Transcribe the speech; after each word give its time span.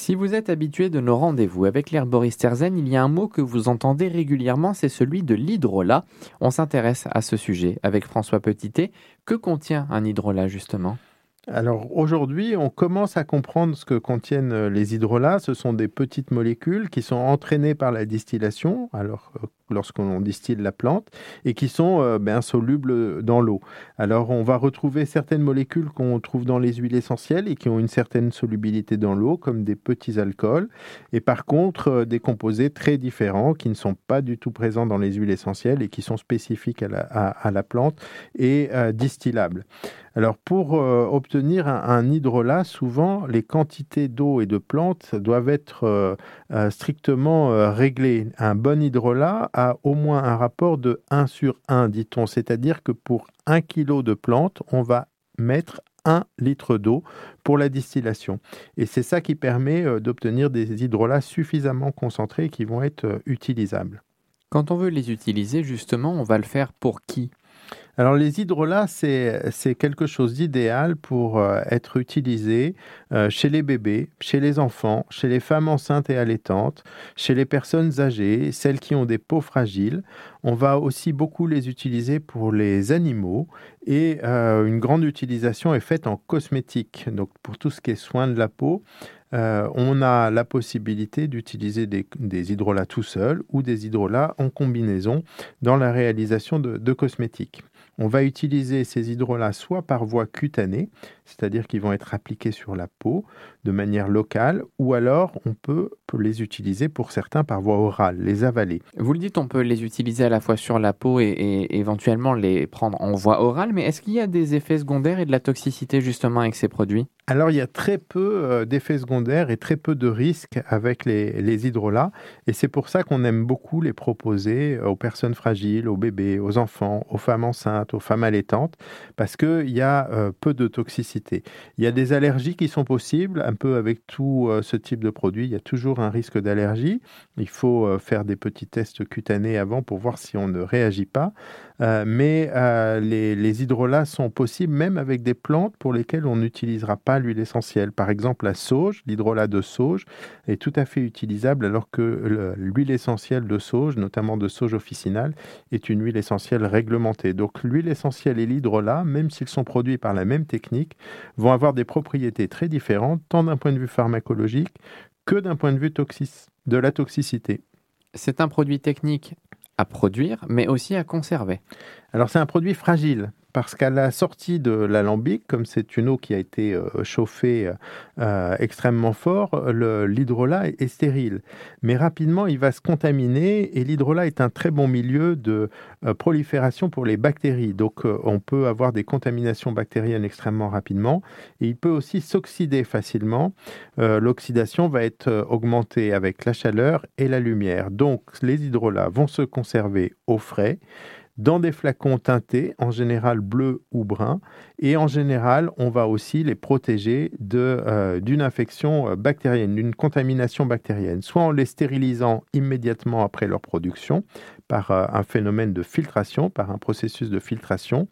Si 0.00 0.14
vous 0.14 0.32
êtes 0.32 0.48
habitué 0.48 0.90
de 0.90 1.00
nos 1.00 1.16
rendez-vous 1.16 1.64
avec 1.64 1.90
l'herboriste 1.90 2.44
Erzen, 2.44 2.78
il 2.78 2.88
y 2.88 2.96
a 2.96 3.02
un 3.02 3.08
mot 3.08 3.26
que 3.26 3.40
vous 3.40 3.68
entendez 3.68 4.06
régulièrement, 4.06 4.72
c'est 4.72 4.88
celui 4.88 5.24
de 5.24 5.34
l'hydrolat. 5.34 6.04
On 6.40 6.52
s'intéresse 6.52 7.08
à 7.10 7.20
ce 7.20 7.36
sujet 7.36 7.80
avec 7.82 8.04
François 8.04 8.38
Petitet. 8.38 8.92
Que 9.26 9.34
contient 9.34 9.88
un 9.90 10.04
hydrolat 10.04 10.46
justement? 10.46 10.98
Alors 11.50 11.96
aujourd'hui, 11.96 12.56
on 12.56 12.68
commence 12.68 13.16
à 13.16 13.24
comprendre 13.24 13.74
ce 13.74 13.86
que 13.86 13.94
contiennent 13.94 14.52
euh, 14.52 14.68
les 14.68 14.94
hydrolats. 14.94 15.38
Ce 15.38 15.54
sont 15.54 15.72
des 15.72 15.88
petites 15.88 16.30
molécules 16.30 16.90
qui 16.90 17.00
sont 17.00 17.16
entraînées 17.16 17.74
par 17.74 17.90
la 17.90 18.04
distillation, 18.04 18.90
alors 18.92 19.32
euh, 19.42 19.46
lorsqu'on 19.70 20.20
distille 20.20 20.56
la 20.56 20.72
plante, 20.72 21.08
et 21.46 21.54
qui 21.54 21.68
sont 21.68 22.00
euh, 22.02 22.18
ben, 22.18 22.42
solubles 22.42 23.22
dans 23.22 23.40
l'eau. 23.40 23.60
Alors 23.96 24.28
on 24.28 24.42
va 24.42 24.56
retrouver 24.58 25.06
certaines 25.06 25.40
molécules 25.40 25.88
qu'on 25.88 26.20
trouve 26.20 26.44
dans 26.44 26.58
les 26.58 26.74
huiles 26.74 26.94
essentielles 26.94 27.48
et 27.48 27.54
qui 27.54 27.70
ont 27.70 27.78
une 27.78 27.88
certaine 27.88 28.30
solubilité 28.30 28.98
dans 28.98 29.14
l'eau, 29.14 29.38
comme 29.38 29.64
des 29.64 29.76
petits 29.76 30.20
alcools, 30.20 30.68
et 31.14 31.20
par 31.20 31.46
contre 31.46 32.04
des 32.04 32.20
composés 32.20 32.68
très 32.68 32.98
différents 32.98 33.54
qui 33.54 33.70
ne 33.70 33.74
sont 33.74 33.94
pas 33.94 34.20
du 34.20 34.36
tout 34.36 34.50
présents 34.50 34.86
dans 34.86 34.98
les 34.98 35.12
huiles 35.12 35.30
essentielles 35.30 35.82
et 35.82 35.88
qui 35.88 36.02
sont 36.02 36.18
spécifiques 36.18 36.82
à 36.82 37.50
la, 37.50 37.62
plante 37.62 38.00
et 38.38 38.70
distillables. 38.92 39.64
Alors 40.18 40.36
pour 40.36 40.74
euh, 40.74 41.06
obtenir 41.38 41.68
un, 41.68 42.10
hydrolat, 42.10 42.64
souvent 42.64 43.24
les 43.26 43.44
quantités 43.44 44.08
d'eau 44.08 44.40
et 44.40 44.46
de 44.46 44.58
plantes 44.58 45.14
doivent 45.14 45.48
être 45.48 45.84
euh, 45.84 46.16
euh, 46.52 46.68
strictement 46.70 47.72
réglées. 47.72 48.26
Un 48.38 48.56
bon 48.56 48.82
hydrolat 48.82 49.50
a 49.52 49.76
au 49.84 49.94
moins 49.94 50.24
un 50.24 50.36
rapport 50.36 50.78
de 50.78 51.00
1 51.10 51.28
sur 51.28 51.54
1, 51.68 51.90
dit-on, 51.90 52.26
c'est-à-dire 52.26 52.82
que 52.82 52.90
pour 52.90 53.28
1 53.46 53.60
kg 53.60 54.02
de 54.02 54.14
plantes, 54.14 54.62
on 54.72 54.82
va 54.82 55.06
mettre 55.38 55.80
1 56.04 56.24
litre 56.40 56.76
d'eau 56.76 57.04
pour 57.44 57.56
la 57.56 57.68
distillation. 57.68 58.40
Et 58.76 58.86
c'est 58.86 59.04
ça 59.04 59.20
qui 59.20 59.36
permet 59.36 60.00
d'obtenir 60.00 60.50
des 60.50 60.82
hydrolats 60.82 61.20
suffisamment 61.20 61.92
concentrés 61.92 62.48
qui 62.48 62.64
vont 62.64 62.82
être 62.82 63.20
utilisables. 63.26 64.02
Quand 64.50 64.72
on 64.72 64.76
veut 64.76 64.88
les 64.88 65.12
utiliser, 65.12 65.62
justement, 65.62 66.12
on 66.12 66.24
va 66.24 66.38
le 66.38 66.44
faire 66.44 66.72
pour 66.72 67.02
qui? 67.02 67.30
Alors 67.98 68.14
les 68.14 68.40
hydrolats, 68.40 68.86
c'est 68.86 69.74
quelque 69.76 70.06
chose 70.06 70.34
d'idéal 70.34 70.94
pour 70.94 71.40
euh, 71.40 71.62
être 71.68 71.96
utilisé 71.96 72.76
euh, 73.12 73.28
chez 73.28 73.48
les 73.48 73.62
bébés, 73.62 74.08
chez 74.20 74.38
les 74.38 74.60
enfants, 74.60 75.04
chez 75.10 75.26
les 75.26 75.40
femmes 75.40 75.66
enceintes 75.66 76.08
et 76.08 76.16
allaitantes, 76.16 76.84
chez 77.16 77.34
les 77.34 77.44
personnes 77.44 77.98
âgées, 77.98 78.52
celles 78.52 78.78
qui 78.78 78.94
ont 78.94 79.04
des 79.04 79.18
peaux 79.18 79.40
fragiles. 79.40 80.04
On 80.44 80.54
va 80.54 80.78
aussi 80.78 81.12
beaucoup 81.12 81.48
les 81.48 81.68
utiliser 81.68 82.20
pour 82.20 82.52
les 82.52 82.92
animaux 82.92 83.48
et 83.84 84.20
euh, 84.22 84.64
une 84.64 84.78
grande 84.78 85.02
utilisation 85.02 85.74
est 85.74 85.80
faite 85.80 86.06
en 86.06 86.18
cosmétique, 86.18 87.08
donc 87.10 87.30
pour 87.42 87.58
tout 87.58 87.70
ce 87.70 87.80
qui 87.80 87.90
est 87.90 87.96
soin 87.96 88.28
de 88.28 88.38
la 88.38 88.46
peau. 88.46 88.84
on 89.32 90.02
a 90.02 90.30
la 90.30 90.44
possibilité 90.44 91.26
d'utiliser 91.26 91.88
des, 91.88 92.52
hydrolats 92.52 92.86
tout 92.86 93.02
seuls 93.02 93.42
ou 93.48 93.62
des 93.62 93.86
hydrolats 93.86 94.36
en 94.38 94.50
combinaison 94.50 95.24
dans 95.62 95.76
la 95.76 95.90
réalisation 95.90 96.60
de 96.60 96.92
cosmétiques. 96.92 97.64
On 98.00 98.06
va 98.06 98.22
utiliser 98.22 98.84
ces 98.84 99.10
hydrolats 99.10 99.52
soit 99.52 99.82
par 99.82 100.04
voie 100.04 100.26
cutanée, 100.26 100.88
c'est-à-dire 101.24 101.66
qu'ils 101.66 101.80
vont 101.80 101.92
être 101.92 102.14
appliqués 102.14 102.52
sur 102.52 102.76
la 102.76 102.86
peau 102.86 103.24
de 103.64 103.72
manière 103.72 104.08
locale, 104.08 104.62
ou 104.78 104.94
alors 104.94 105.32
on 105.44 105.54
peut, 105.54 105.90
les 106.18 106.40
utiliser 106.40 106.88
pour 106.88 107.12
certains 107.12 107.44
par 107.44 107.60
voie 107.60 107.76
orale, 107.76 108.16
les 108.18 108.42
avaler. 108.44 108.80
Vous 108.96 109.12
le 109.12 109.18
dites, 109.18 109.36
on 109.36 109.46
peut 109.46 109.60
les 109.60 109.84
utiliser 109.84 110.24
à 110.24 110.28
la 110.28 110.40
fois 110.40 110.56
sur 110.56 110.78
la 110.78 110.92
peau 110.92 111.20
et, 111.20 111.66
éventuellement 111.70 112.32
les 112.32 112.66
prendre 112.66 113.00
en 113.02 113.12
voie 113.12 113.42
orale, 113.42 113.72
mais 113.74 113.82
est-ce 113.82 114.00
qu'il 114.00 114.14
y 114.14 114.20
a 114.20 114.26
des 114.26 114.54
effets 114.54 114.78
secondaires 114.78 115.18
et 115.18 115.26
de 115.26 115.32
la 115.32 115.40
toxicité 115.40 116.00
justement 116.00 116.40
avec 116.40 116.54
ces 116.54 116.68
produits? 116.68 117.06
Alors, 117.26 117.50
il 117.50 117.56
y 117.56 117.60
a 117.60 117.66
très 117.66 117.98
peu 117.98 118.42
euh, 118.42 118.64
d'effets 118.64 118.96
secondaires 118.96 119.50
et 119.50 119.58
très 119.58 119.76
peu 119.76 119.94
de 119.94 120.08
risques 120.08 120.60
avec 120.66 121.04
les, 121.04 121.42
les 121.42 121.66
hydrolats. 121.66 122.10
Et 122.46 122.54
c'est 122.54 122.68
pour 122.68 122.88
ça 122.88 123.02
qu'on 123.02 123.22
aime 123.22 123.44
beaucoup 123.44 123.82
les 123.82 123.92
proposer 123.92 124.78
aux 124.80 124.96
personnes 124.96 125.34
fragiles, 125.34 125.88
aux 125.88 125.98
bébés, 125.98 126.38
aux 126.38 126.56
enfants, 126.56 127.04
aux 127.10 127.18
femmes 127.18 127.44
enceintes, 127.44 127.87
aux 127.94 128.00
femmes 128.00 128.24
allaitantes, 128.24 128.74
parce 129.16 129.36
qu'il 129.36 129.70
y 129.70 129.80
a 129.80 130.08
euh, 130.10 130.32
peu 130.40 130.54
de 130.54 130.68
toxicité. 130.68 131.42
Il 131.76 131.84
y 131.84 131.86
a 131.86 131.92
des 131.92 132.12
allergies 132.12 132.56
qui 132.56 132.68
sont 132.68 132.84
possibles, 132.84 133.42
un 133.46 133.54
peu 133.54 133.76
avec 133.76 134.06
tout 134.06 134.48
euh, 134.48 134.62
ce 134.62 134.76
type 134.76 135.02
de 135.04 135.10
produit. 135.10 135.46
Il 135.46 135.50
y 135.50 135.56
a 135.56 135.60
toujours 135.60 136.00
un 136.00 136.10
risque 136.10 136.38
d'allergie. 136.38 137.00
Il 137.36 137.48
faut 137.48 137.98
faire 137.98 138.24
des 138.24 138.36
petits 138.36 138.66
tests 138.66 139.06
cutanés 139.08 139.58
avant 139.58 139.82
pour 139.82 139.98
voir 139.98 140.18
si 140.18 140.36
on 140.36 140.48
ne 140.48 140.60
réagit 140.60 141.06
pas. 141.06 141.32
Mais 141.80 142.50
les, 143.00 143.34
les 143.34 143.62
hydrolats 143.62 144.04
sont 144.04 144.30
possibles 144.30 144.72
même 144.72 144.98
avec 144.98 145.22
des 145.22 145.34
plantes 145.34 145.76
pour 145.78 145.92
lesquelles 145.92 146.26
on 146.26 146.36
n'utilisera 146.36 146.96
pas 146.96 147.18
l'huile 147.18 147.38
essentielle. 147.38 147.92
Par 147.92 148.10
exemple, 148.10 148.44
la 148.44 148.54
sauge, 148.54 149.02
l'hydrolat 149.06 149.46
de 149.46 149.60
sauge, 149.60 150.04
est 150.46 150.60
tout 150.60 150.72
à 150.76 150.84
fait 150.84 151.00
utilisable 151.00 151.66
alors 151.66 151.90
que 151.90 152.54
l'huile 152.56 152.90
essentielle 152.90 153.46
de 153.46 153.58
sauge, 153.58 153.96
notamment 153.96 154.36
de 154.36 154.48
sauge 154.48 154.74
officinale, 154.74 155.34
est 155.72 155.88
une 155.88 156.02
huile 156.02 156.16
essentielle 156.16 156.64
réglementée. 156.64 157.32
Donc 157.34 157.62
l'huile 157.62 157.88
essentielle 157.88 158.38
et 158.38 158.46
l'hydrolat, 158.46 159.04
même 159.04 159.30
s'ils 159.30 159.48
sont 159.48 159.64
produits 159.64 159.98
par 159.98 160.14
la 160.14 160.24
même 160.24 160.46
technique, 160.46 160.96
vont 161.36 161.52
avoir 161.52 161.74
des 161.74 161.84
propriétés 161.84 162.48
très 162.48 162.68
différentes, 162.68 163.22
tant 163.28 163.44
d'un 163.44 163.56
point 163.56 163.72
de 163.72 163.78
vue 163.78 163.88
pharmacologique 163.88 164.74
que 165.26 165.36
d'un 165.36 165.56
point 165.56 165.72
de 165.72 165.78
vue 165.78 165.92
de 166.66 166.76
la 166.76 166.90
toxicité. 166.92 167.60
C'est 168.14 168.40
un 168.40 168.48
produit 168.48 168.80
technique 168.80 169.34
à 169.78 169.84
produire, 169.84 170.44
mais 170.48 170.66
aussi 170.66 170.94
à 170.96 171.04
conserver. 171.04 171.60
Alors 172.12 172.28
c'est 172.28 172.38
un 172.38 172.46
produit 172.46 172.74
fragile 172.74 173.32
parce 173.58 173.74
qu'à 173.74 173.90
la 173.90 174.12
sortie 174.12 174.60
de 174.60 174.70
l'alambic, 174.70 175.44
comme 175.48 175.66
c'est 175.66 175.96
une 175.96 176.08
eau 176.10 176.16
qui 176.16 176.32
a 176.32 176.38
été 176.38 176.74
euh, 176.74 177.02
chauffée 177.02 177.72
euh, 178.20 178.54
extrêmement 178.60 179.12
fort, 179.12 179.72
l'hydrolat 179.72 180.68
est, 180.68 180.86
stérile. 180.86 181.42
Mais 181.82 181.96
rapidement, 181.96 182.46
il 182.46 182.60
va 182.60 182.70
se 182.70 182.80
contaminer 182.80 183.76
et 183.76 183.82
l'hydrolat 183.82 184.28
est 184.28 184.40
un 184.40 184.48
très 184.48 184.70
bon 184.70 184.86
milieu 184.86 185.34
de 185.34 185.70
euh, 186.06 186.14
prolifération 186.14 186.88
pour 186.88 187.04
les 187.04 187.16
bactéries. 187.16 187.74
Donc 187.74 188.04
on 188.04 188.38
peut 188.38 188.68
avoir 188.68 188.92
des 188.92 189.02
contaminations 189.02 189.72
bactériennes 189.72 190.24
extrêmement 190.24 190.68
rapidement 190.68 191.20
et 191.60 191.66
il 191.66 191.76
peut 191.76 191.90
aussi 191.90 192.20
s'oxyder 192.20 192.84
facilement. 192.84 193.52
L'oxydation 193.96 194.88
va 194.88 195.02
être 195.02 195.46
augmentée 195.50 196.12
avec 196.12 196.44
la 196.44 196.52
chaleur 196.52 197.04
et 197.18 197.26
la 197.26 197.40
lumière. 197.40 197.90
Donc 197.90 198.22
les 198.40 198.64
hydrolats 198.64 199.08
vont 199.08 199.26
se 199.26 199.42
conserver 199.42 200.14
au 200.28 200.38
frais 200.38 200.78
dans 201.38 201.60
des 201.60 201.72
flacons 201.72 202.18
teintés, 202.18 202.74
en 202.78 202.90
général 202.90 203.40
bleu 203.40 203.82
ou 203.92 204.04
brun. 204.04 204.40
Et 204.80 204.96
en 204.96 205.06
général, 205.06 205.70
on 205.76 205.88
va 205.88 206.08
aussi 206.08 206.42
les 206.42 206.56
protéger 206.56 207.30
euh, 207.54 208.20
d'une 208.20 208.42
infection 208.42 209.08
euh, 209.08 209.16
bactérienne, 209.16 209.76
d'une 209.76 209.94
contamination 209.94 210.66
bactérienne, 210.66 211.22
soit 211.22 211.42
en 211.42 211.52
les 211.52 211.64
stérilisant 211.64 212.42
immédiatement 212.52 213.22
après 213.22 213.46
leur 213.46 213.60
production 213.60 214.24
par 214.66 214.90
euh, 214.90 215.06
un 215.12 215.22
phénomène 215.22 215.72
de 215.72 215.82
filtration, 215.82 216.50
par 216.50 216.70
un 216.72 216.78
processus 216.78 217.30
de 217.30 217.38
filtration, 217.38 218.08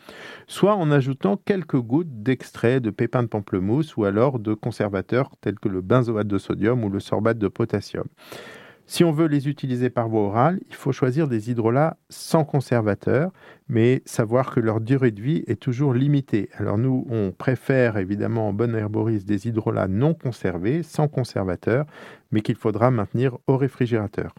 soit 0.47 0.77
en 0.77 0.91
ajoutant 0.93 1.37
quelques 1.37 1.81
gouttes 1.81 2.23
d'extrait 2.23 2.81
de 2.81 2.91
pépins 2.91 3.25
de 3.25 3.29
pamplemousse 3.29 3.97
ou 3.97 4.05
alors 4.05 4.39
de 4.39 4.55
conservateurs 4.55 5.31
tels 5.41 5.59
que 5.59 5.69
le 5.69 5.81
benzoate 5.81 6.29
de 6.29 6.39
sodium 6.39 6.85
ou 6.85 6.91
le 6.91 7.01
sorbate 7.01 7.39
de 7.39 7.49
potassium. 7.49 8.07
Si 8.89 9.03
on 9.03 9.11
veut 9.11 9.27
les 9.27 9.49
utiliser 9.49 9.91
par 9.91 10.09
voie 10.09 10.23
orale, 10.23 10.61
il 10.69 10.75
faut 10.75 10.93
choisir 10.93 11.27
des 11.27 11.51
hydrolats 11.51 11.97
sans 12.09 12.45
conservateur, 12.45 13.33
mais 13.69 14.01
savoir 14.05 14.55
que 14.55 14.61
leur 14.61 14.81
durée 14.81 15.11
de 15.11 15.21
vie 15.21 15.43
est 15.49 15.61
toujours 15.61 15.93
limitée. 15.93 16.51
Alors 16.55 16.79
nous, 16.79 17.05
on 17.11 17.33
préfère 17.33 17.97
évidemment 17.97 18.49
en 18.49 18.53
bonne 18.53 18.77
herboriste 18.77 19.27
des 19.27 19.49
hydrolats 19.49 19.89
non 19.89 20.15
conservés, 20.15 20.85
sans 20.85 21.09
conservateur, 21.09 21.85
mais 22.31 22.43
qu'il 22.43 22.55
faudra 22.57 22.93
maintenir 22.93 23.37
au 23.49 23.57
réfrigérateur. 23.57 24.33